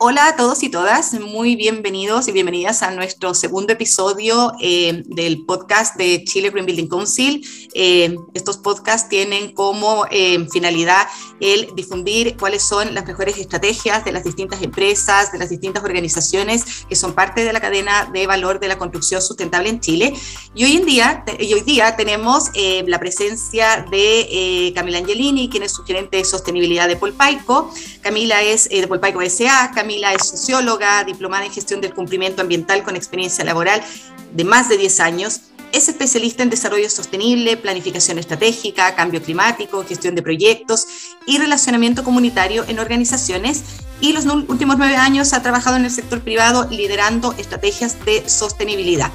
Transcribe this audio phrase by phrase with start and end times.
[0.00, 5.44] Hola a todos y todas, muy bienvenidos y bienvenidas a nuestro segundo episodio eh, del
[5.46, 7.46] podcast de Chile Green Building Council.
[7.74, 11.06] Eh, estos podcasts tienen como eh, finalidad
[11.38, 16.86] el difundir cuáles son las mejores estrategias de las distintas empresas, de las distintas organizaciones
[16.88, 20.12] que son parte de la cadena de valor de la construcción sustentable en Chile.
[20.56, 22.50] Y hoy en día, y hoy día tenemos
[22.86, 27.72] la presencia de Camila Angelini, quien es su gerente de sostenibilidad de Polpaico.
[28.02, 32.96] Camila es de Polpaico S.A., Camila es socióloga, diplomada en gestión del cumplimiento ambiental con
[32.96, 33.82] experiencia laboral
[34.32, 35.42] de más de 10 años.
[35.72, 40.86] Es especialista en desarrollo sostenible, planificación estratégica, cambio climático, gestión de proyectos
[41.26, 43.62] y relacionamiento comunitario en organizaciones.
[44.00, 49.12] Y los últimos nueve años ha trabajado en el sector privado liderando estrategias de sostenibilidad.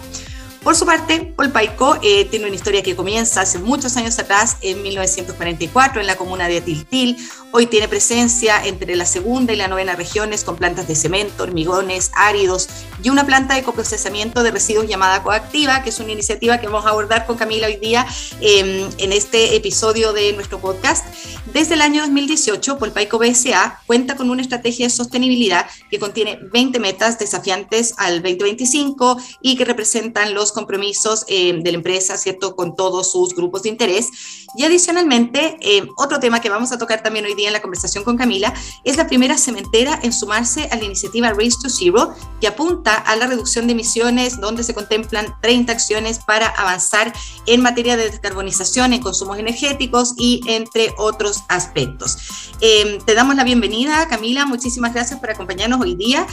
[0.64, 4.84] Por su parte, Polpaico eh, tiene una historia que comienza hace muchos años atrás, en
[4.84, 7.16] 1944, en la comuna de Tiltil.
[7.52, 12.12] Hoy tiene presencia entre la segunda y la novena regiones con plantas de cemento, hormigones,
[12.14, 12.68] áridos
[13.02, 16.86] y una planta de coprocesamiento de residuos llamada Coactiva, que es una iniciativa que vamos
[16.86, 18.06] a abordar con Camila hoy día
[18.42, 21.08] em, en este episodio de nuestro podcast.
[21.52, 26.80] Desde el año 2018, Polpaico BSA cuenta con una estrategia de sostenibilidad que contiene 20
[26.80, 32.76] metas desafiantes al 2025 y que representan los compromisos eh, de la empresa, ¿cierto?, con
[32.76, 34.10] todos sus grupos de interés.
[34.56, 38.04] Y adicionalmente, eh, otro tema que vamos a tocar también hoy día en la conversación
[38.04, 42.48] con Camila es la primera cementera en sumarse a la iniciativa Race to Zero, que
[42.48, 47.14] apunta a la reducción de emisiones, donde se contemplan 30 acciones para avanzar
[47.46, 52.18] en materia de descarbonización, en consumos energéticos y entre otros aspectos.
[52.62, 56.26] Eh, te damos la bienvenida, Camila, muchísimas gracias por acompañarnos hoy día.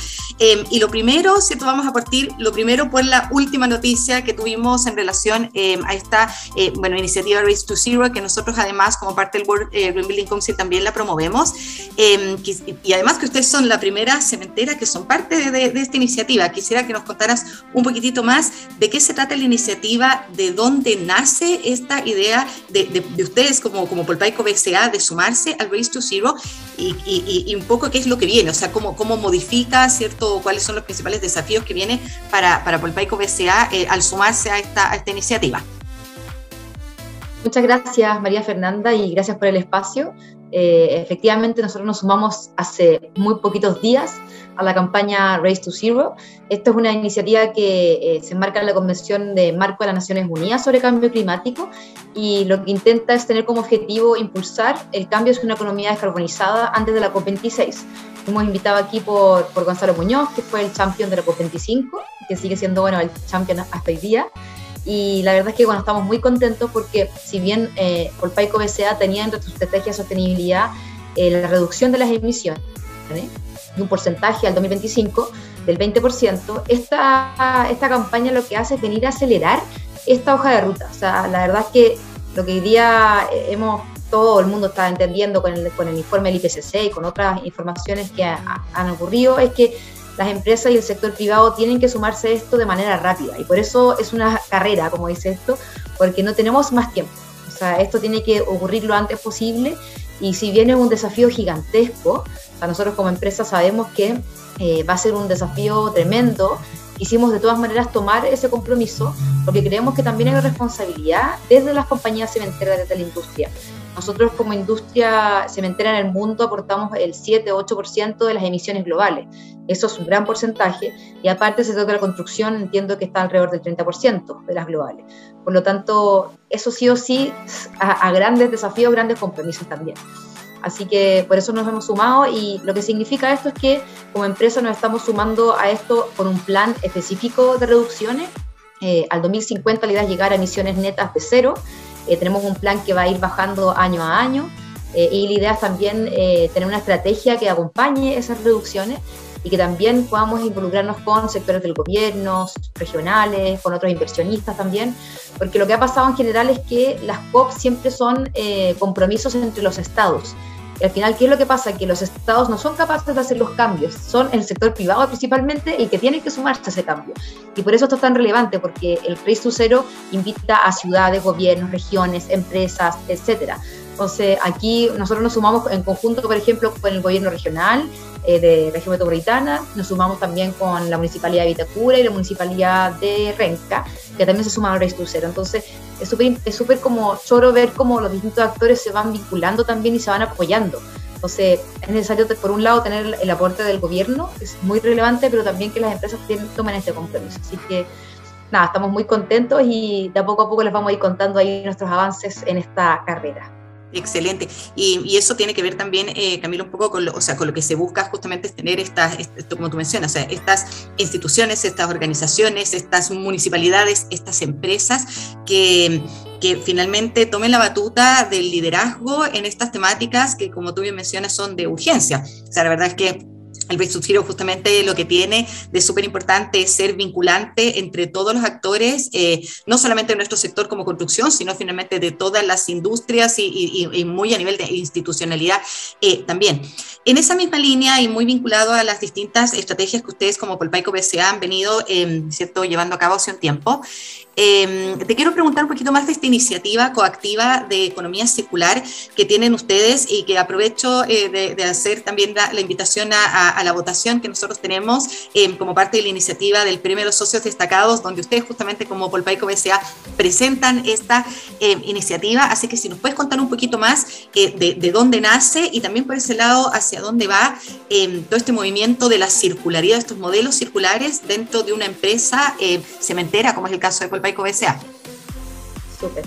[0.70, 1.64] y lo primero, ¿cierto?
[1.64, 5.95] Vamos a partir, lo primero por la última noticia que tuvimos en relación eh, a
[5.95, 9.93] esta eh, bueno, iniciativa Race to Zero, que nosotros además como parte del World eh,
[9.93, 11.55] Green Building Council también la promovemos.
[11.97, 12.37] Em,
[12.83, 16.48] y además que ustedes son la primera cementera que son parte de, esta iniciativa.
[16.51, 20.97] Quisiera que nos contaras un poquitito más de qué se trata la iniciativa, de dónde
[20.97, 26.01] nace esta idea de, de, ustedes como, como Polpaico BCA de sumarse al Race to
[26.03, 26.35] Zero
[26.77, 30.41] y, y, un poco qué es lo que viene, o sea, cómo, cómo modifica, ¿cierto?
[30.42, 34.95] ¿Cuáles son los principales desafíos que vienen para, para Polpaico BCA al sumarse a esta,
[34.95, 35.63] esta iniciativa.
[37.46, 40.12] Muchas gracias María Fernanda y gracias por el espacio.
[40.51, 44.17] Eh, efectivamente, nosotros nos sumamos hace muy poquitos días
[44.57, 46.17] a la campaña Race to Zero.
[46.48, 49.95] Esta es una iniciativa que eh, se enmarca en la Convención de Marco de las
[49.95, 51.70] Naciones Unidas sobre Cambio Climático
[52.17, 56.73] y lo que intenta es tener como objetivo impulsar el cambio hacia una economía descarbonizada
[56.74, 57.77] antes de la COP26.
[58.27, 61.90] Hemos invitado aquí por, por Gonzalo Muñoz, que fue el champion de la COP25,
[62.29, 64.27] que sigue siendo bueno el champion hasta hoy día.
[64.86, 68.97] Y la verdad es que bueno, estamos muy contentos porque si bien eh, Polpaico BCA
[68.98, 70.70] tenía entre su estrategia de sostenibilidad
[71.17, 72.63] eh, la reducción de las emisiones
[73.11, 75.30] de un porcentaje al 2025
[75.67, 79.61] del 20%, esta, esta campaña lo que hace es venir a acelerar
[80.07, 80.89] esta hoja de ruta.
[80.91, 81.98] O sea, la verdad es que
[82.36, 85.98] lo que hoy día eh, hemos todo el mundo está entendiendo con el, con el
[85.98, 89.77] informe del IPCC y con otras informaciones que han ocurrido, es que
[90.17, 93.39] las empresas y el sector privado tienen que sumarse a esto de manera rápida.
[93.39, 95.59] Y por eso es una carrera, como dice esto,
[95.99, 97.13] porque no tenemos más tiempo.
[97.49, 99.77] O sea, esto tiene que ocurrir lo antes posible.
[100.21, 102.25] Y si bien es un desafío gigantesco,
[102.61, 104.21] o nosotros como empresa sabemos que
[104.59, 106.59] eh, va a ser un desafío tremendo,
[106.97, 111.87] quisimos de todas maneras tomar ese compromiso porque creemos que también hay responsabilidad desde las
[111.87, 113.51] compañías cementeras, desde la industria.
[113.96, 119.27] Nosotros como industria cementera en el mundo aportamos el 7-8% de las emisiones globales.
[119.68, 120.92] Eso es un gran porcentaje
[121.23, 125.05] y aparte se toca la construcción, entiendo que está alrededor del 30% de las globales.
[125.42, 127.33] Por lo tanto, eso sí o sí
[127.80, 129.96] a, a grandes desafíos, grandes compromisos también.
[130.62, 133.81] Así que por eso nos hemos sumado y lo que significa esto es que
[134.12, 138.29] como empresa nos estamos sumando a esto con un plan específico de reducciones.
[138.81, 141.55] Eh, al 2050 la idea es llegar a emisiones netas de cero
[142.06, 144.50] eh, tenemos un plan que va a ir bajando año a año
[144.94, 149.00] eh, y la idea es también eh, tener una estrategia que acompañe esas reducciones
[149.43, 154.94] y que también podamos involucrarnos con sectores del gobierno, regionales, con otros inversionistas también,
[155.38, 158.29] porque lo que ha pasado en general es que las COP siempre son
[158.81, 160.35] compromisos entre los estados
[160.81, 161.76] y al final, ¿qué es lo que pasa?
[161.76, 165.81] Que los estados no son capaces de hacer los cambios, son el sector privado principalmente
[165.81, 167.14] el que tiene que sumarse a ese cambio.
[167.55, 171.23] Y por eso esto es tan relevante, porque el Race to Zero invita a ciudades,
[171.23, 173.58] gobiernos, regiones, empresas, etcétera.
[173.97, 177.89] Entonces, aquí nosotros nos sumamos en conjunto, por ejemplo, con el gobierno regional
[178.27, 182.93] eh, de región metropolitana, nos sumamos también con la municipalidad de Vitacura y la municipalidad
[182.97, 183.87] de Renca,
[184.19, 185.29] que también se Race to Zero.
[185.29, 185.65] Entonces,
[185.99, 189.95] es súper es súper como choro ver cómo los distintos actores se van vinculando también
[189.95, 190.79] y se van apoyando.
[191.15, 195.31] Entonces, es necesario, por un lado, tener el aporte del gobierno, que es muy relevante,
[195.31, 196.21] pero también que las empresas
[196.55, 197.39] tomen este compromiso.
[197.41, 197.87] Así que,
[198.51, 201.39] nada, estamos muy contentos y de a poco a poco les vamos a ir contando
[201.39, 203.56] ahí nuestros avances en esta carrera.
[203.93, 204.49] Excelente.
[204.75, 207.47] Y, eso tiene que ver también, eh, Camilo, un poco con lo, o sea, con
[207.47, 209.17] lo que se busca justamente es tener estas,
[209.49, 216.03] como tú mencionas, o sea, estas instituciones, estas organizaciones, estas municipalidades, estas empresas que,
[216.41, 221.35] que finalmente tomen la batuta del liderazgo en estas temáticas que, como tú bien mencionas,
[221.35, 222.25] son de urgencia.
[222.49, 223.36] O sea, la verdad es que
[223.69, 228.45] el Base justamente lo que tiene de súper importante es ser vinculante entre todos los
[228.45, 233.39] actores, eh, no solamente de nuestro sector como construcción, sino finalmente de todas las industrias
[233.39, 235.61] y, muy a nivel de institucionalidad
[236.01, 236.63] eh, también.
[237.05, 240.93] En esa misma línea y muy vinculado a las distintas estrategias que ustedes como Polpaico
[240.93, 242.65] BCA han venido em, ¿cierto?
[242.65, 243.81] llevando a cabo hace un tiempo,
[244.38, 248.83] Em, te quiero preguntar un poquito más de esta iniciativa coactiva de economía circular
[249.15, 254.21] que tienen ustedes y que aprovecho eh, de, hacer también la, invitación a, la votación
[254.21, 258.03] que nosotros tenemos em, como parte de la iniciativa del Premio de los Socios Destacados,
[258.03, 259.81] donde ustedes justamente como Polpaico BCA
[260.19, 261.25] presentan esta
[261.59, 262.44] em, iniciativa.
[262.44, 265.81] Así que si nos puedes contar un poquito más eh, de, de, dónde nace y
[265.81, 267.59] también por ese lado hacia dónde va
[268.29, 272.55] todo este movimiento de la circularidad, de estos modelos circulares dentro de una empresa
[273.00, 274.76] cementera, como es el caso de Polpaico Polpaico BCA.
[276.00, 276.25] Súper.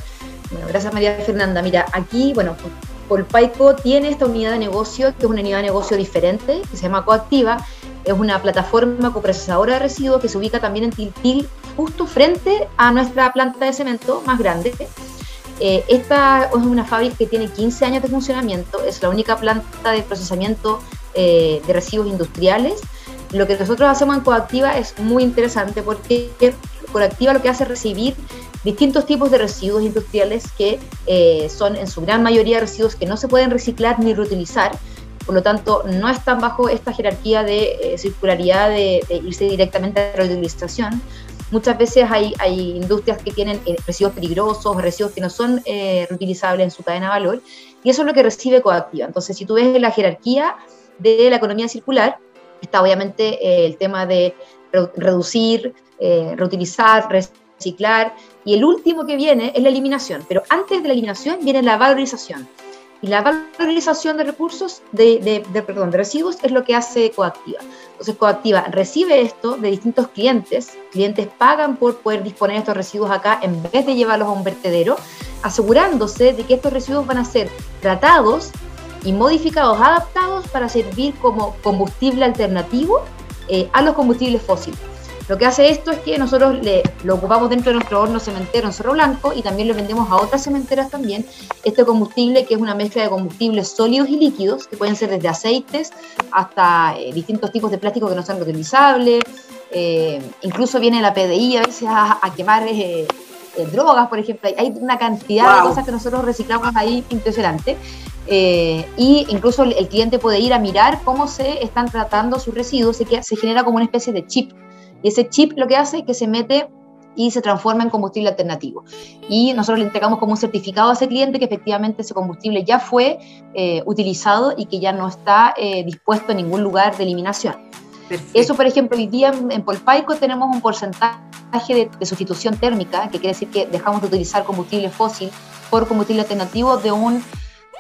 [0.51, 1.61] Bueno, gracias María Fernanda.
[1.61, 2.55] Mira, aquí, bueno,
[3.09, 6.83] Polpaico tiene esta unidad de negocio, que es una unidad de negocio diferente, que se
[6.83, 7.65] llama Coactiva.
[8.05, 12.91] Es una plataforma coprocesadora de residuos que se ubica también en Tiltil, justo frente a
[12.91, 14.73] nuestra planta de cemento más grande.
[15.59, 19.91] Eh, esta es una fábrica que tiene 15 años de funcionamiento, es la única planta
[19.91, 20.81] de procesamiento
[21.15, 22.79] eh, de residuos industriales.
[23.31, 26.31] Lo que nosotros hacemos en Coactiva es muy interesante porque
[26.91, 28.15] Coactiva lo que hace es recibir
[28.63, 33.17] distintos tipos de residuos industriales que eh, son en su gran mayoría residuos que no
[33.17, 34.71] se pueden reciclar ni reutilizar,
[35.25, 40.09] por lo tanto no están bajo esta jerarquía de eh, circularidad de, irse directamente a
[40.09, 41.01] la reutilización.
[41.51, 46.63] Muchas veces hay, hay industrias que tienen eh, residuos peligrosos, residuos que no son reutilizables
[46.65, 47.43] en su cadena de valor,
[47.83, 49.05] y eso es lo que recibe Coactiva.
[49.05, 50.55] Entonces, si tú ves la jerarquía
[50.99, 52.17] de la economía circular,
[52.61, 54.35] está obviamente el tema de
[54.95, 58.15] reducir, eh, reutilizar, reciclar.
[58.45, 60.25] Y el último que viene es la eliminación.
[60.27, 62.47] Pero antes de la eliminación viene la valorización.
[63.01, 67.59] Y la valorización de recursos, de, perdón, de residuos, es lo que hace Coactiva.
[67.91, 70.77] Entonces, Coactiva recibe esto de distintos clientes.
[70.91, 74.43] Clientes pagan por poder disponer de estos residuos acá en vez de llevarlos a un
[74.43, 74.97] vertedero,
[75.43, 77.49] asegurándose de que estos residuos van a ser
[77.81, 78.51] tratados
[79.03, 83.01] y modificados, adaptados para servir como combustible alternativo
[83.47, 84.79] eh, a los combustibles fósiles.
[85.29, 88.65] Lo que hace esto es que nosotros le, lo ocupamos dentro de nuestro horno cementero
[88.65, 91.23] en Cerro Blanco y también lo vendemos a otras cementeras también.
[91.63, 95.27] Este combustible que es una mezcla de combustibles sólidos y líquidos, que pueden ser desde
[95.27, 95.91] aceites
[96.31, 99.23] hasta eh, distintos tipos de plástico que no son reutilizables.
[99.69, 102.67] Eh, incluso viene la PDI a veces a, quemar
[103.57, 104.49] eh, drogas, por ejemplo.
[104.57, 107.77] Hay una cantidad de cosas que nosotros reciclamos ahí impresionante.
[108.27, 113.23] y incluso el, cliente puede ir a mirar cómo se están tratando sus residuos que
[113.23, 114.51] se genera como una especie de chip
[115.01, 116.69] y ese chip lo que hace es que se mete
[117.15, 118.83] y se transforma en combustible alternativo.
[119.27, 122.79] Y nosotros le entregamos como un certificado a ese cliente que efectivamente ese combustible ya
[122.79, 123.19] fue
[123.53, 127.55] eh, utilizado y que ya no está eh, dispuesto en ningún lugar de eliminación.
[128.33, 133.29] Eso, por ejemplo, hoy día en, Polpaico tenemos un porcentaje de, sustitución térmica, que quiere
[133.29, 135.29] decir que dejamos de utilizar combustible fósil
[135.69, 137.23] por combustible alternativo de un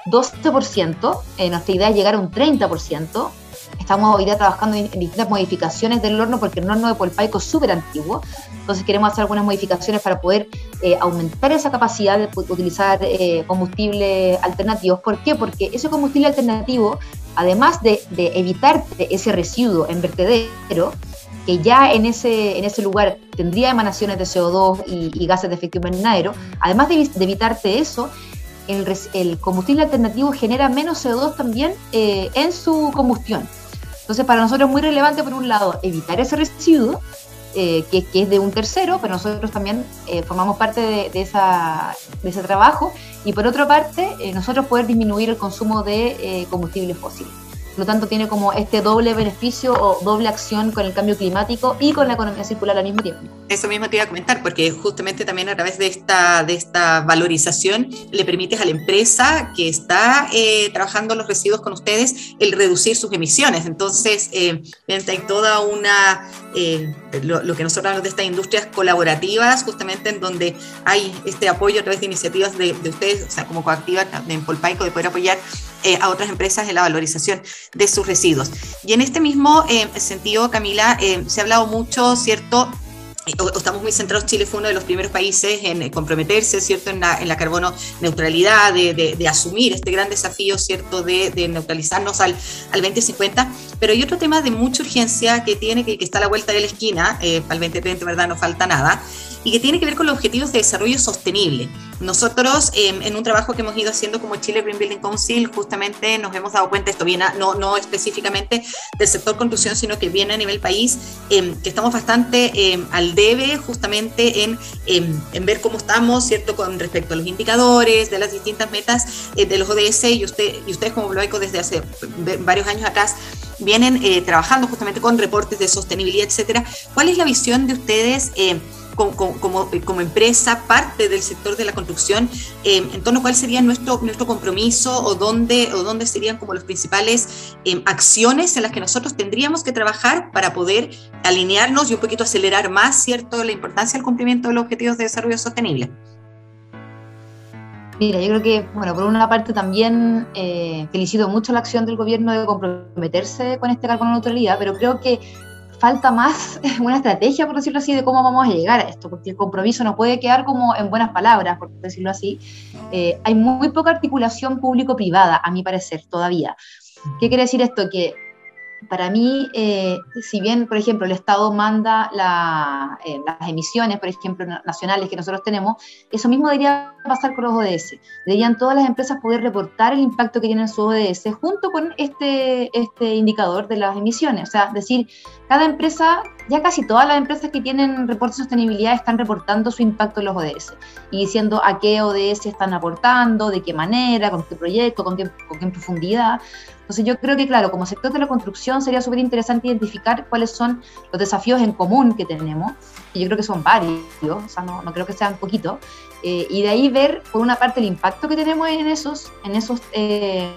[0.05, 1.21] 12%.
[1.37, 3.29] Eh, nuestra idea es llegar a un 30%.
[3.79, 7.43] Estamos hoy día trabajando en, distintas modificaciones del horno porque el horno de Polpaico es
[7.43, 8.21] súper antiguo.
[8.61, 10.47] Entonces queremos hacer algunas modificaciones para poder
[10.81, 14.99] eh, aumentar esa capacidad de utilizar eh, combustibles alternativos.
[14.99, 15.35] ¿Por qué?
[15.35, 16.99] Porque ese combustible alternativo,
[17.35, 20.93] además de, evitar ese residuo en vertedero,
[21.45, 25.79] que ya en ese, en ese lugar tendría emanaciones de CO2 y, gases de efecto
[25.79, 28.09] invernadero, además de, evitarte eso,
[28.67, 33.47] el, combustible alternativo genera menos CO2 también eh, en su combustión.
[34.09, 36.99] Entonces, para nosotros es muy relevante, por un lado, evitar ese residuo,
[37.53, 40.81] eh, que, es de un tercero, pero nosotros también eh, formamos parte
[41.13, 42.91] de, esa, de, ese trabajo,
[43.23, 47.31] y por otra parte, eh, nosotros poder disminuir el consumo de combustibles fósiles.
[47.79, 51.77] Por lo tanto, tiene como este doble beneficio o doble acción con el cambio climático
[51.79, 53.21] y con la economía circular al mismo tiempo.
[53.47, 56.99] Eso mismo te iba a comentar, porque justamente también a través de esta, de esta
[56.99, 62.51] valorización le permites a la empresa que está eh, trabajando los residuos con ustedes el
[62.51, 63.65] reducir sus emisiones.
[63.65, 66.93] Entonces, eh, hay toda una, eh,
[67.23, 71.83] lo, que nosotros hablamos de estas industrias colaborativas, justamente en donde hay este apoyo a
[71.83, 75.37] través de iniciativas de, de ustedes, o sea, como coactiva en Polpaico, de poder apoyar
[75.83, 77.41] eh, a otras empresas en la valorización
[77.73, 78.51] de sus residuos.
[78.83, 82.71] Y en este mismo eh, sentido, Camila, eh, se ha hablado mucho, ¿cierto?
[83.55, 87.19] estamos muy centrados, Chile fue uno de los primeros países en comprometerse, ¿cierto?, en la,
[87.19, 92.35] en la carbono neutralidad, de, de, asumir este gran desafío, ¿cierto?, de, de neutralizarnos al,
[92.71, 93.51] al, 2050.
[93.79, 96.53] Pero hay otro tema de mucha urgencia que tiene, que, que está a la vuelta
[96.53, 99.01] de la esquina, eh, el 2030, ¿verdad?, no falta nada,
[99.43, 101.69] y que tiene que ver con los objetivos de desarrollo sostenible.
[101.99, 106.17] Nosotros, eh, en un trabajo que hemos ido haciendo como Chile Green Building Council, justamente
[106.17, 108.63] nos hemos dado cuenta, esto viene no, no específicamente
[108.97, 110.97] del sector construcción, sino que viene a nivel país,
[111.29, 116.79] eh, que estamos bastante eh, al debe justamente en, en, ver cómo estamos, ¿cierto?, con
[116.79, 120.93] respecto a los indicadores, de las distintas metas de los ODS, y, usted, y ustedes
[120.93, 121.81] como Bloico desde hace
[122.39, 123.07] varios años acá
[123.59, 126.63] vienen trabajando justamente con reportes de sostenibilidad, etcétera.
[126.93, 128.31] ¿Cuál es la visión de ustedes?
[128.95, 132.29] Como, como, empresa, parte del sector de la construcción,
[132.63, 136.53] eh, en torno a cuál sería nuestro, nuestro compromiso o dónde, o dónde serían como
[136.53, 140.91] las principales eh, acciones en las que nosotros tendríamos que trabajar para poder
[141.23, 145.05] alinearnos y un poquito acelerar más, ¿cierto?, la importancia del cumplimiento de los objetivos de
[145.05, 145.89] desarrollo sostenible.
[147.99, 151.97] Mira, yo creo que, bueno, por una parte también eh, felicito mucho la acción del
[151.97, 155.19] gobierno de comprometerse con este carbono neutralidad, pero creo que
[155.79, 159.31] falta más una estrategia, por decirlo así, de cómo vamos a llegar a esto, porque
[159.31, 162.39] el compromiso no puede quedar como en buenas palabras, por decirlo así.
[162.91, 166.55] Eh, hay muy poca articulación público-privada, a mi parecer, todavía.
[167.19, 167.89] ¿Qué quiere decir esto?
[167.89, 168.13] Que
[168.87, 172.09] para mí, eh, si bien, por ejemplo, el Estado manda
[173.05, 177.53] eh, las emisiones, por ejemplo, nacionales que nosotros tenemos, eso mismo debería pasar con los
[177.53, 177.99] ODS.
[178.25, 182.69] Deberían todas las empresas poder reportar el impacto que tienen su ODS junto con este,
[182.77, 184.49] este indicador de las emisiones.
[184.49, 185.07] O sea, decir,
[185.47, 189.81] cada empresa, ya casi todas las empresas que tienen reportes de sostenibilidad están reportando su
[189.81, 190.73] impacto en los ODS
[191.11, 195.29] y diciendo a qué ODS están aportando, de qué manera, con qué proyecto, con qué,
[195.47, 196.39] con qué profundidad
[196.89, 200.49] entonces yo creo que, claro, como sector de la construcción sería súper interesante identificar cuáles
[200.49, 200.81] son
[201.11, 202.71] los desafíos en común que tenemos,
[203.13, 205.77] y yo creo que son varios, o sea, no, no creo que sean poquitos,
[206.23, 209.55] eh, y de ahí ver, por una parte, el impacto que tenemos en esos, en
[209.55, 210.51] esos eh,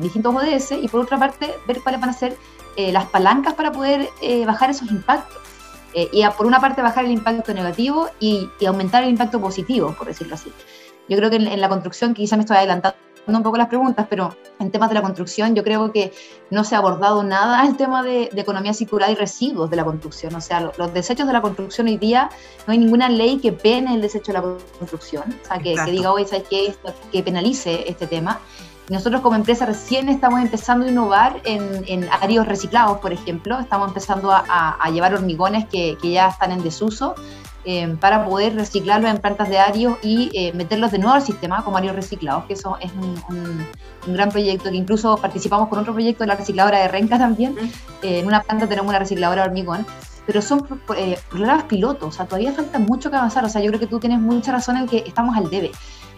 [0.00, 2.36] distintos ODS, y por otra parte, ver cuáles van a ser
[2.76, 4.08] eh, las palancas para poder
[4.46, 5.42] bajar esos impactos.
[5.92, 10.36] y por una parte bajar el impacto negativo y, aumentar el impacto positivo, por decirlo
[10.36, 10.52] así.
[11.08, 14.06] Yo creo que en, en la construcción, quizá me estoy adelantando un poco las preguntas,
[14.08, 16.12] pero en temas de la construcción yo creo que
[16.50, 20.34] no se ha abordado nada el tema de, economía circular y residuos de la construcción.
[20.34, 22.30] O sea, los, desechos de la construcción hoy día
[22.66, 24.42] no hay ninguna ley que pene el desecho de la
[24.78, 26.74] construcción, o sea, que, diga, hoy ¿sabes qué?
[27.10, 28.40] Que penalice este tema.
[28.88, 33.58] Nosotros como empresa recién estamos empezando a innovar en, en áreas reciclados, por ejemplo.
[33.58, 37.16] Estamos empezando a, llevar hormigones que, que, ya están en desuso
[37.68, 41.64] eh, para poder reciclarlos en plantas de arios y eh, meterlos de nuevo al sistema
[41.64, 43.66] como arios reciclados, que eso es un,
[44.14, 47.56] gran proyecto que incluso participamos con otro proyecto de la recicladora de Renca también.
[48.02, 49.84] Eh, en una planta tenemos una recicladora de hormigón,
[50.26, 50.60] pero son
[51.28, 53.98] programas pilotos, o sea, todavía falta mucho que avanzar, o sea, yo creo que tú
[53.98, 55.72] tienes mucha razón en que estamos al debe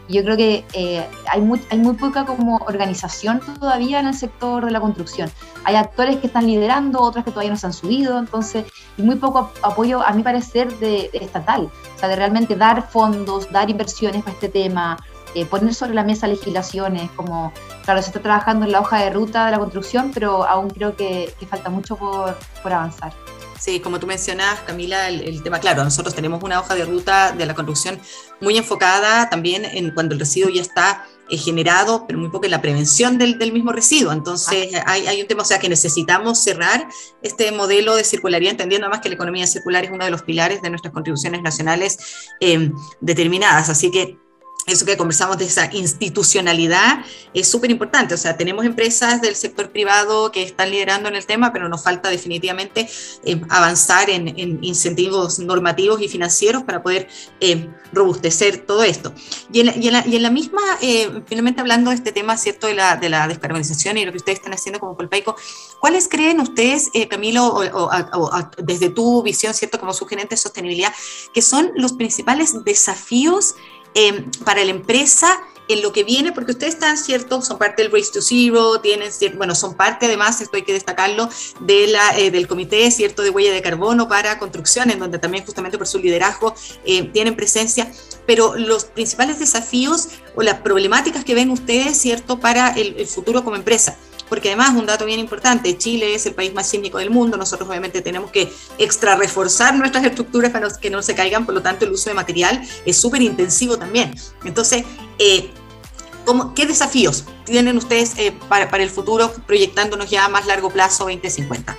[0.09, 4.65] yo creo que eh, hay, muy, hay muy poca como organización todavía en el sector
[4.65, 5.31] de la construcción.
[5.65, 8.65] Hay actores que están liderando, otros que todavía no se han subido, entonces,
[8.97, 11.71] y muy poco apoyo, a mi parecer, de, estatal.
[11.95, 14.97] O sea, de realmente dar fondos, dar inversiones para este tema,
[15.35, 17.53] eh, poner sobre la mesa legislaciones, como,
[17.85, 20.97] claro, se está trabajando en la hoja de ruta de la construcción, pero aún creo
[20.97, 23.13] que, que falta mucho por, por avanzar.
[23.59, 27.45] Sí, como tú mencionas, Camila, el, tema, claro, nosotros tenemos una hoja de ruta de
[27.45, 27.99] la construcción
[28.41, 32.53] muy enfocada también en cuando el residuo ya está eh, generado, pero muy poco en
[32.53, 34.13] la prevención del, del mismo residuo.
[34.13, 36.87] Entonces, hay, hay, un tema, o sea, que necesitamos cerrar
[37.21, 40.63] este modelo de circularidad, entendiendo además que la economía circular es uno de los pilares
[40.63, 41.99] de nuestras contribuciones nacionales
[42.41, 43.69] eh, determinadas.
[43.71, 44.19] Así que
[44.69, 48.15] eso que conversamos de esa institucionalidad es súper importante.
[48.15, 51.83] O sea, tenemos empresas del sector privado que están liderando en el tema, pero nos
[51.83, 52.89] falta definitivamente
[53.25, 54.29] eh, avanzar en,
[54.63, 57.09] incentivos normativos y financieros para poder
[57.41, 59.13] eh, robustecer todo esto.
[59.53, 63.27] Y en la, misma, eh, finalmente hablando de este tema, ¿cierto?, de la, de la
[63.27, 65.37] descarbonización y lo que ustedes están haciendo como Colpaico,
[65.81, 67.91] ¿cuáles creen ustedes, Camilo, o,
[68.59, 70.93] desde tu visión, ¿cierto?, como sugerente de sostenibilidad,
[71.33, 73.55] que son los principales desafíos
[73.95, 77.43] Em, para la empresa en lo que viene, porque ustedes están, ¿cierto?
[77.43, 81.29] Son parte del Race to Zero, tienen, bueno, son parte además, esto hay que destacarlo,
[81.61, 83.23] de la, eh, del comité, ¿cierto?
[83.23, 86.55] De huella de carbono para construcción, en donde también justamente por su liderazgo
[86.85, 87.93] eh, tienen presencia,
[88.27, 92.41] pero los principales desafíos o las problemáticas que ven ustedes, ¿cierto?
[92.41, 96.53] Para el futuro como empresa porque además un dato bien importante, Chile es el país
[96.55, 101.03] más sísmico del mundo, nosotros obviamente tenemos que extra reforzar nuestras estructuras para que no
[101.03, 104.15] se caigan, por lo tanto el uso de material es súper intensivo también.
[104.45, 104.85] Entonces,
[105.19, 105.51] eh,
[106.25, 108.15] ¿cómo, ¿qué desafíos tienen ustedes
[108.49, 111.77] para, para el futuro, proyectándonos ya a más largo plazo 2050?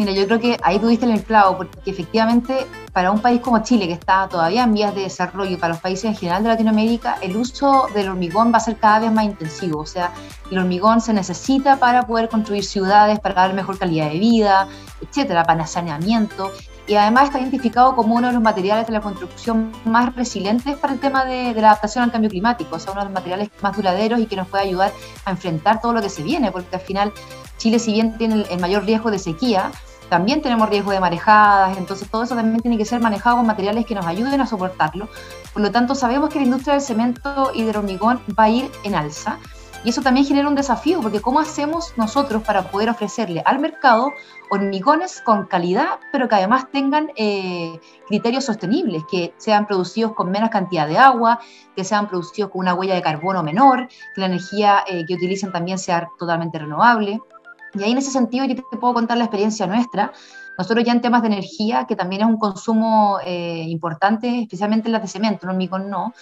[0.00, 3.86] Mira, yo creo que ahí tuviste el clavo, porque efectivamente para un país como Chile,
[3.86, 7.36] que está todavía en vías de desarrollo, para los países en general de Latinoamérica, el
[7.36, 9.80] uso del hormigón va a ser cada vez más intensivo.
[9.80, 10.10] O sea,
[10.50, 14.68] el hormigón se necesita para poder construir ciudades, para dar mejor calidad de vida,
[15.02, 16.50] etcétera, para saneamiento.
[16.86, 20.94] Y además está identificado como uno de los materiales de la construcción más resilientes para
[20.94, 22.76] el tema de, de la adaptación al cambio climático.
[22.76, 24.94] O sea, uno de los materiales más duraderos y que nos puede ayudar
[25.26, 27.12] a enfrentar todo lo que se viene, porque al final
[27.58, 29.70] Chile, si bien tiene el mayor riesgo de sequía,
[30.10, 33.86] también tenemos riesgo de marejadas, entonces todo eso también tiene que ser manejado con materiales
[33.86, 35.08] que nos ayuden a soportarlo.
[35.54, 38.70] Por lo tanto, sabemos que la industria del cemento y del hormigón va a ir
[38.84, 39.38] en alza.
[39.82, 44.12] Y eso también genera un desafío, porque ¿cómo hacemos nosotros para poder ofrecerle al mercado
[44.50, 50.50] hormigones con calidad, pero que además tengan eh, criterios sostenibles, que sean producidos con menos
[50.50, 51.40] cantidad de agua,
[51.74, 55.50] que sean producidos con una huella de carbono menor, que la energía eh, que utilicen
[55.50, 57.20] también sea totalmente renovable?
[57.74, 60.12] Y ahí en ese sentido yo te puedo contar la experiencia nuestra.
[60.58, 64.92] Nosotros ya en temas de energía, que también es un consumo eh, importante, especialmente en
[64.92, 66.12] las de cemento, no en no,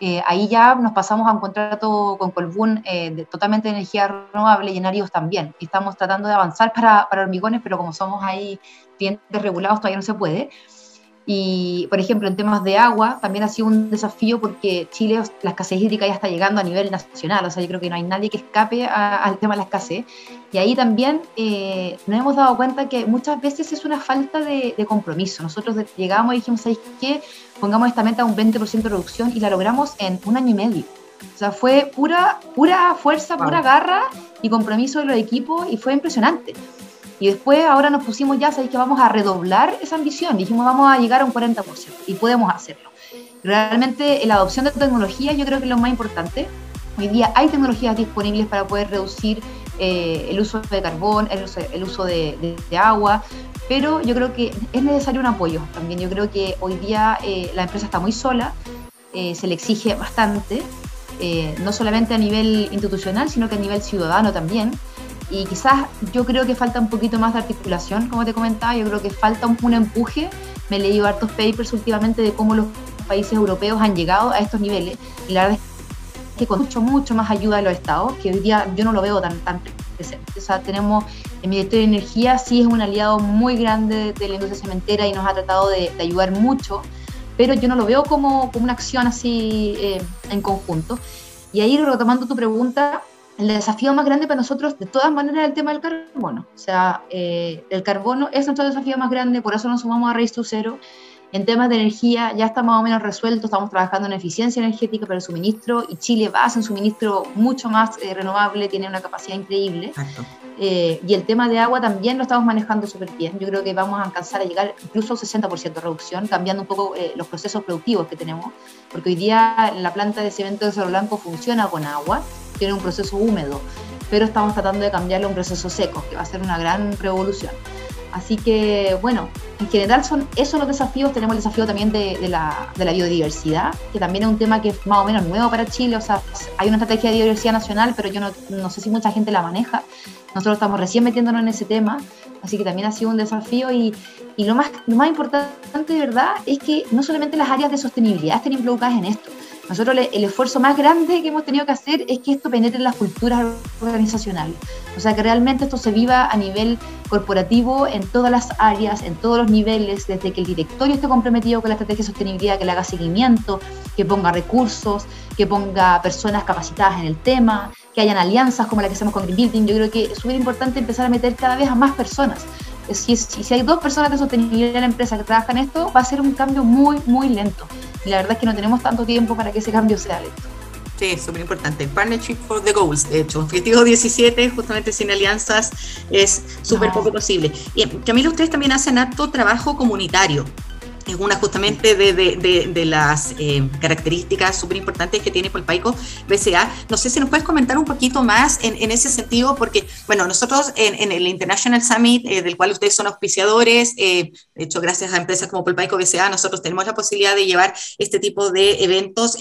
[0.00, 4.06] eh, ahí ya nos pasamos a un contrato con Colbún eh, de, totalmente de energía
[4.32, 5.54] renovable y en Arios también.
[5.60, 8.60] estamos tratando de avanzar para, para hormigones, pero como somos ahí
[8.96, 10.50] clientes regulados todavía no se puede.
[11.30, 15.50] Y, por ejemplo, en temas de agua también ha sido un desafío porque Chile, la
[15.50, 18.02] escasez hídrica ya está llegando a nivel nacional, o sea, yo creo que no hay
[18.02, 20.06] nadie que escape al tema de la escasez.
[20.52, 24.74] Y ahí también eh, nos hemos dado cuenta que muchas veces es una falta de,
[24.88, 25.42] compromiso.
[25.42, 27.20] Nosotros llegamos y dijimos, ¿sabéis qué?
[27.60, 30.54] Pongamos esta meta a un 20% de reducción y la logramos en un año y
[30.54, 30.84] medio.
[31.34, 34.04] O sea, fue pura, pura fuerza, pura garra
[34.40, 36.54] y compromiso de los equipos y fue impresionante.
[37.20, 40.36] Y después ahora nos pusimos ya, sabéis que vamos a redoblar esa ambición.
[40.36, 41.64] Dijimos, vamos a llegar a un 40%
[42.06, 42.90] y podemos hacerlo.
[43.42, 46.46] Realmente la adopción de tecnología yo creo que es lo más importante.
[46.96, 49.40] Hoy día hay tecnologías disponibles para poder reducir
[49.78, 51.44] eh, el uso de carbón, el
[51.84, 53.22] uso, de, agua,
[53.68, 56.00] pero yo creo que es necesario un apoyo también.
[56.00, 58.52] Yo creo que hoy día eh, la empresa está muy sola,
[59.12, 60.62] eh, se le exige bastante,
[61.60, 64.72] no solamente a nivel institucional, sino que a nivel ciudadano también.
[65.30, 68.86] Y quizás yo creo que falta un poquito más de articulación, como te comentaba, yo
[68.86, 70.30] creo que falta un, empuje.
[70.70, 72.66] Me he leído hartos papers últimamente de cómo los
[73.06, 77.14] países europeos han llegado a estos niveles y la verdad es que con mucho, mucho
[77.14, 79.60] más ayuda de los estados, que hoy día yo no lo veo tan, tan
[79.96, 80.32] presente.
[80.38, 81.04] O sea, tenemos
[81.42, 85.12] el Ministerio de Energía, sí es un aliado muy grande de la industria cementera y
[85.12, 86.82] nos ha tratado de, ayudar mucho,
[87.36, 90.98] pero yo no lo veo como, como una acción así eh, en conjunto.
[91.52, 93.02] Y ahí retomando tu pregunta,
[93.38, 96.46] el desafío más grande para nosotros, de todas maneras, es el tema del carbono.
[96.54, 100.14] O sea, eh, el carbono es nuestro desafío más grande, por eso nos sumamos a
[100.14, 100.78] Race to Zero.
[101.30, 105.06] En temas de energía ya está más o menos resuelto, estamos trabajando en eficiencia energética
[105.06, 108.88] para el suministro y Chile va a hacer un suministro mucho más eh, renovable, tiene
[108.88, 109.92] una capacidad increíble.
[110.58, 113.38] Eh, y el tema de agua también lo estamos manejando súper bien.
[113.38, 116.62] Yo creo que vamos a alcanzar a llegar incluso a un 60% de reducción, cambiando
[116.62, 118.46] un poco los procesos productivos que tenemos,
[118.90, 122.22] porque hoy día la planta de cemento de Cerro Blanco funciona con agua
[122.58, 123.60] tiene un proceso húmedo,
[124.10, 126.96] pero estamos tratando de cambiarlo a un proceso seco, que va a ser una gran
[126.98, 127.52] revolución.
[128.12, 129.28] Así que, bueno,
[129.60, 131.12] en general son esos los desafíos.
[131.12, 134.70] Tenemos el desafío también de, la, de, la, biodiversidad, que también es un tema que
[134.70, 135.96] es más o menos nuevo para Chile.
[135.96, 136.22] O sea,
[136.56, 139.42] hay una estrategia de biodiversidad nacional, pero yo no, no sé si mucha gente la
[139.42, 139.82] maneja.
[140.34, 141.98] Nosotros estamos recién metiéndonos en ese tema,
[142.42, 143.70] así que también ha sido un desafío.
[143.70, 143.94] Y,
[144.36, 147.78] y lo, más, lo más importante de verdad es que no solamente las áreas de
[147.78, 149.30] sostenibilidad estén involucradas en esto,
[149.68, 152.84] nosotros el esfuerzo más grande que hemos tenido que hacer es que esto penetre en
[152.84, 153.46] las culturas
[153.82, 154.54] organizacionales.
[154.96, 156.78] O sea, que realmente esto se viva a nivel
[157.08, 161.60] corporativo en todas las áreas, en todos los niveles, desde que el directorio esté comprometido
[161.60, 163.60] con la estrategia de sostenibilidad, que le haga seguimiento,
[163.96, 165.04] que ponga recursos,
[165.36, 169.24] que ponga personas capacitadas en el tema, que hayan alianzas como la que hacemos con
[169.24, 169.66] Green Building.
[169.66, 172.46] Yo creo que es súper importante empezar a meter cada vez a más personas
[172.92, 176.04] si, si, hay dos personas de sostenibilidad en la empresa que trabajan esto, va a
[176.04, 177.66] ser un cambio muy, muy lento.
[178.04, 180.42] Y la verdad es que no tenemos tanto tiempo para que ese cambio sea lento.
[180.98, 181.86] Sí, súper importante.
[181.86, 183.40] Partnership for the Goals, de hecho.
[183.40, 185.70] Objetivo 17, justamente sin alianzas,
[186.10, 187.52] es súper poco posible.
[187.74, 190.44] Y Camila, ustedes también hacen acto trabajo comunitario
[191.08, 195.94] es una justamente de, las eh, características súper importantes que tiene Polpaico
[196.28, 196.70] BCA.
[196.88, 200.72] No sé si nos puedes comentar un poquito más en, ese sentido, porque, bueno, nosotros
[200.76, 205.16] en, el International Summit, eh, del cual ustedes son auspiciadores, eh, de hecho, gracias a
[205.16, 209.36] empresas como Polpaico BCA, nosotros tenemos la posibilidad de llevar este tipo de eventos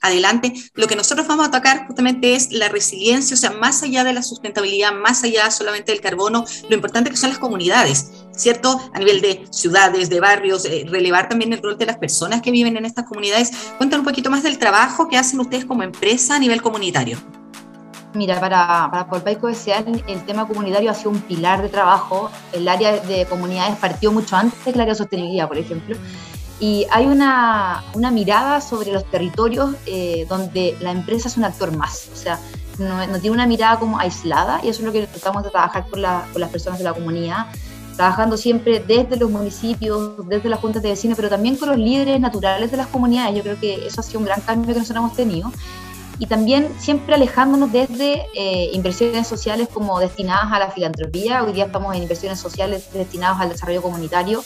[0.00, 0.52] adelante.
[0.74, 4.12] Lo que nosotros vamos a tocar justamente es la resiliencia, o sea, más allá de
[4.12, 8.80] la sustentabilidad, más allá solamente del carbono, lo importante que son las comunidades ¿cierto?
[8.92, 12.50] A nivel de ciudades, de barrios, eh, relevar también el rol de las personas que
[12.50, 13.50] viven en estas comunidades.
[13.78, 17.18] Cuéntanos un poquito más del trabajo que hacen ustedes como empresa a nivel comunitario.
[18.14, 19.78] Mira, para, para Polpaico S.A.
[19.78, 22.30] el tema comunitario ha sido un pilar de trabajo.
[22.52, 25.96] El área de comunidades partió mucho antes que el área de sostenibilidad, por ejemplo.
[26.58, 31.74] Y hay una, una mirada sobre los territorios eh, donde la empresa es un actor
[31.76, 32.08] más.
[32.12, 32.38] O sea,
[32.78, 35.84] no, no, tiene una mirada como aislada y eso es lo que tratamos de trabajar
[35.84, 37.46] con, con las personas de la comunidad
[37.96, 42.20] trabajando siempre desde los municipios, desde las juntas de vecinos, pero también con los líderes
[42.20, 43.36] naturales de las comunidades.
[43.36, 45.52] Yo creo que eso ha sido un gran cambio que nosotros hemos tenido
[46.20, 51.42] y también siempre alejándonos desde eh, inversiones sociales como destinadas a la filantropía.
[51.42, 54.44] Hoy día estamos en inversiones sociales destinadas al desarrollo comunitario,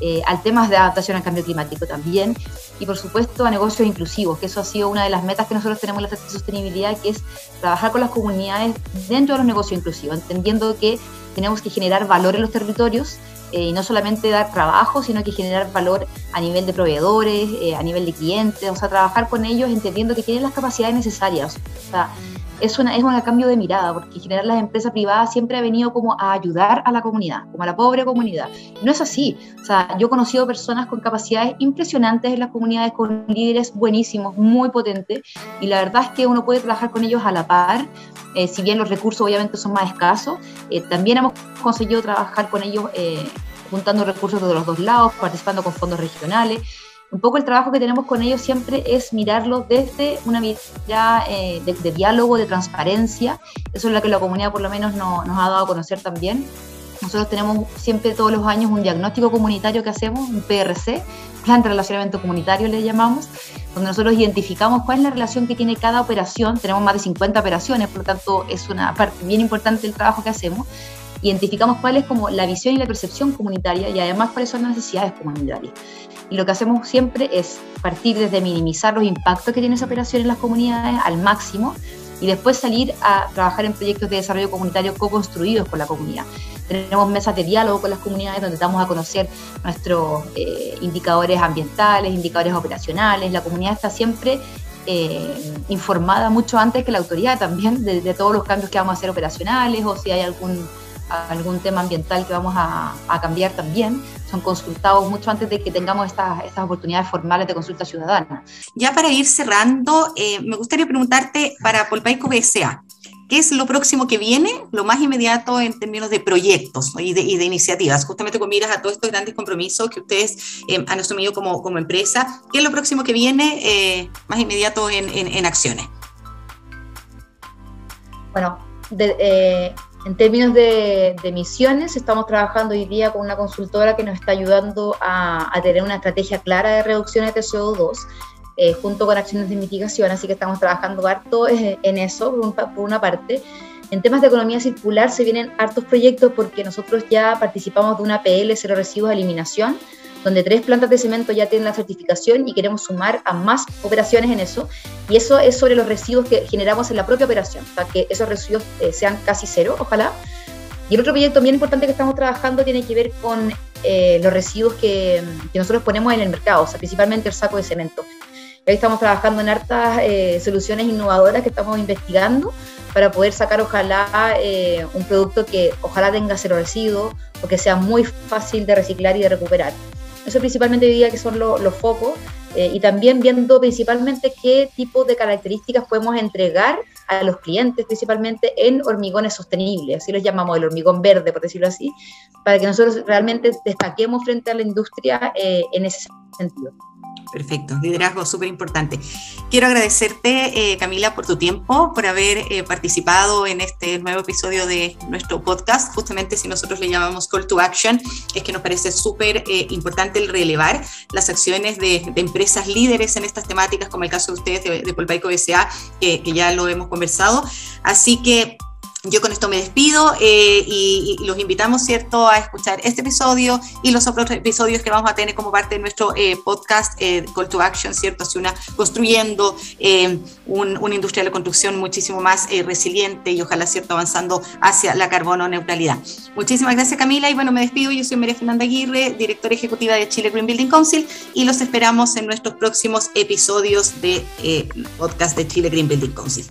[0.00, 2.36] eh, al tema de adaptación al cambio climático también,
[2.80, 5.54] y por supuesto a negocios inclusivos, que eso ha sido una de las metas que
[5.54, 7.22] nosotros tenemos en la sostenibilidad, que es
[7.60, 8.74] trabajar con las comunidades
[9.08, 10.98] dentro de los negocios inclusivos, entendiendo que
[11.34, 13.18] tenemos que generar valor en los territorios
[13.52, 17.74] eh, y no solamente dar trabajo, sino que generar valor a nivel de proveedores, eh,
[17.76, 21.56] a nivel de clientes, o sea, trabajar con ellos entendiendo que tienen las capacidades necesarias.
[21.86, 22.10] O sea,
[22.62, 25.60] es, una, es un cambio de mirada, porque en general las empresas privadas siempre ha
[25.60, 28.48] venido como a ayudar a la comunidad, como a la pobre comunidad.
[28.82, 29.36] No es así.
[29.60, 34.36] O sea, yo he conocido personas con capacidades impresionantes en las comunidades, con líderes buenísimos,
[34.36, 35.22] muy potentes,
[35.60, 37.86] y la verdad es que uno puede trabajar con ellos a la par,
[38.34, 40.38] eh, si bien los recursos obviamente son más escasos,
[40.70, 43.28] eh, también hemos conseguido trabajar con ellos eh,
[43.70, 46.60] juntando recursos de los dos lados, participando con fondos regionales.
[47.12, 51.92] Un poco el trabajo que tenemos con ellos siempre es mirarlos desde una mirada de,
[51.94, 53.38] diálogo, de transparencia.
[53.74, 56.46] Eso es lo que la comunidad por lo menos nos ha dado a conocer también.
[57.02, 61.02] Nosotros tenemos siempre todos los años un diagnóstico comunitario que hacemos, un PRC,
[61.44, 63.28] Plan de Relacionamiento Comunitario le llamamos,
[63.74, 66.58] donde nosotros identificamos cuál es la relación que tiene cada operación.
[66.58, 70.22] Tenemos más de 50 operaciones, por lo tanto es una parte bien importante del trabajo
[70.22, 70.66] que hacemos.
[71.22, 74.76] Identificamos cuál es como la visión y la percepción comunitaria y además cuáles son las
[74.76, 75.72] necesidades comunitarias.
[76.30, 80.22] Y lo que hacemos siempre es partir desde minimizar los impactos que tiene esa operación
[80.22, 81.74] en las comunidades al máximo
[82.20, 86.24] y después salir a trabajar en proyectos de desarrollo comunitario co-construidos con la comunidad.
[86.68, 89.28] Tenemos mesas de diálogo con las comunidades donde damos a conocer
[89.64, 93.32] nuestros eh, indicadores ambientales, indicadores operacionales.
[93.32, 94.40] La comunidad está siempre
[94.86, 98.94] eh, informada mucho antes que la autoridad también de, de, todos los cambios que vamos
[98.94, 100.66] a hacer operacionales o si hay algún,
[101.28, 104.02] algún tema ambiental que vamos a, a cambiar también.
[104.30, 108.44] Son consultados mucho antes de que tengamos estas, estas oportunidades formales de consulta ciudadana.
[108.74, 112.82] Ya para ir cerrando, eh, me gustaría preguntarte para Polpaico BSA.
[113.32, 117.22] ¿Qué es lo próximo que viene, lo más inmediato en términos de proyectos y, de,
[117.22, 118.04] y, de, iniciativas?
[118.04, 121.78] Justamente con miras a todos estos grandes compromisos que ustedes eh, han asumido como, como,
[121.78, 122.42] empresa.
[122.52, 125.88] ¿Qué es lo próximo que viene eh, más inmediato en, en, en, acciones?
[128.32, 128.58] Bueno,
[128.90, 134.02] de, eh, en términos de, de, misiones, estamos trabajando hoy día con una consultora que
[134.02, 137.98] nos está ayudando a, a tener una estrategia clara de reducciones de CO2
[138.56, 142.40] eh, junto con acciones de mitigación, así que estamos trabajando harto eh, en eso, por,
[142.40, 143.42] un, por, una parte.
[143.90, 148.22] En temas de economía circular se vienen hartos proyectos porque nosotros ya participamos de una
[148.22, 149.78] PL Cero Residuos de Eliminación,
[150.24, 154.30] donde tres plantas de cemento ya tienen la certificación y queremos sumar a más operaciones
[154.30, 154.68] en eso.
[155.08, 158.28] Y eso es sobre los residuos que generamos en la propia operación, para que esos
[158.28, 160.12] residuos eh, sean casi cero, ojalá.
[160.88, 164.32] Y el otro proyecto bien importante que estamos trabajando tiene que ver con eh, los
[164.32, 168.04] residuos que, que, nosotros ponemos en el mercado, o sea, principalmente el saco de cemento.
[168.64, 172.54] Hoy estamos trabajando en hartas eh, soluciones innovadoras que estamos investigando
[172.94, 177.74] para poder sacar ojalá eh, un producto que ojalá tenga cero residuos o que sea
[177.74, 179.72] muy fácil de reciclar y de recuperar.
[180.26, 182.14] Eso principalmente diría que son lo, los focos
[182.54, 188.52] eh, y también viendo principalmente qué tipo de características podemos entregar a los clientes, principalmente
[188.56, 191.90] en hormigones sostenibles, así los llamamos el hormigón verde, por decirlo así,
[192.44, 196.72] para que nosotros realmente destaquemos frente a la industria eh, en ese sentido.
[197.32, 199.00] Perfecto, liderazgo súper importante.
[199.50, 204.66] Quiero agradecerte, eh, Camila, por tu tiempo, por haber eh, participado en este nuevo episodio
[204.66, 205.94] de nuestro podcast.
[205.94, 208.00] Justamente si nosotros le llamamos Call to Action,
[208.34, 213.24] es que nos parece súper eh, importante el relevar las acciones de, empresas líderes en
[213.24, 215.68] estas temáticas, como el caso de ustedes de, de Polpaico S.A.,
[216.00, 217.42] que ya lo hemos conversado.
[217.82, 218.58] Así que
[219.04, 223.90] yo con esto me despido eh, y, los invitamos, ¿cierto?, a escuchar este episodio y
[223.90, 227.48] los otros episodios que vamos a tener como parte de nuestro eh, podcast eh, Call
[227.48, 232.48] to Action, ¿cierto?, hacia una, construyendo eh, un, una industria de la construcción muchísimo más
[232.64, 235.98] resiliente y ojalá, ¿cierto?, avanzando hacia la carbono neutralidad.
[236.36, 237.90] Muchísimas gracias, Camila, y bueno, me despido.
[237.90, 242.14] Yo soy María Fernanda Aguirre, directora ejecutiva de Chile Green Building Council, y los esperamos
[242.16, 244.24] en nuestros próximos episodios de
[244.96, 246.46] podcast de Chile Green Building Council.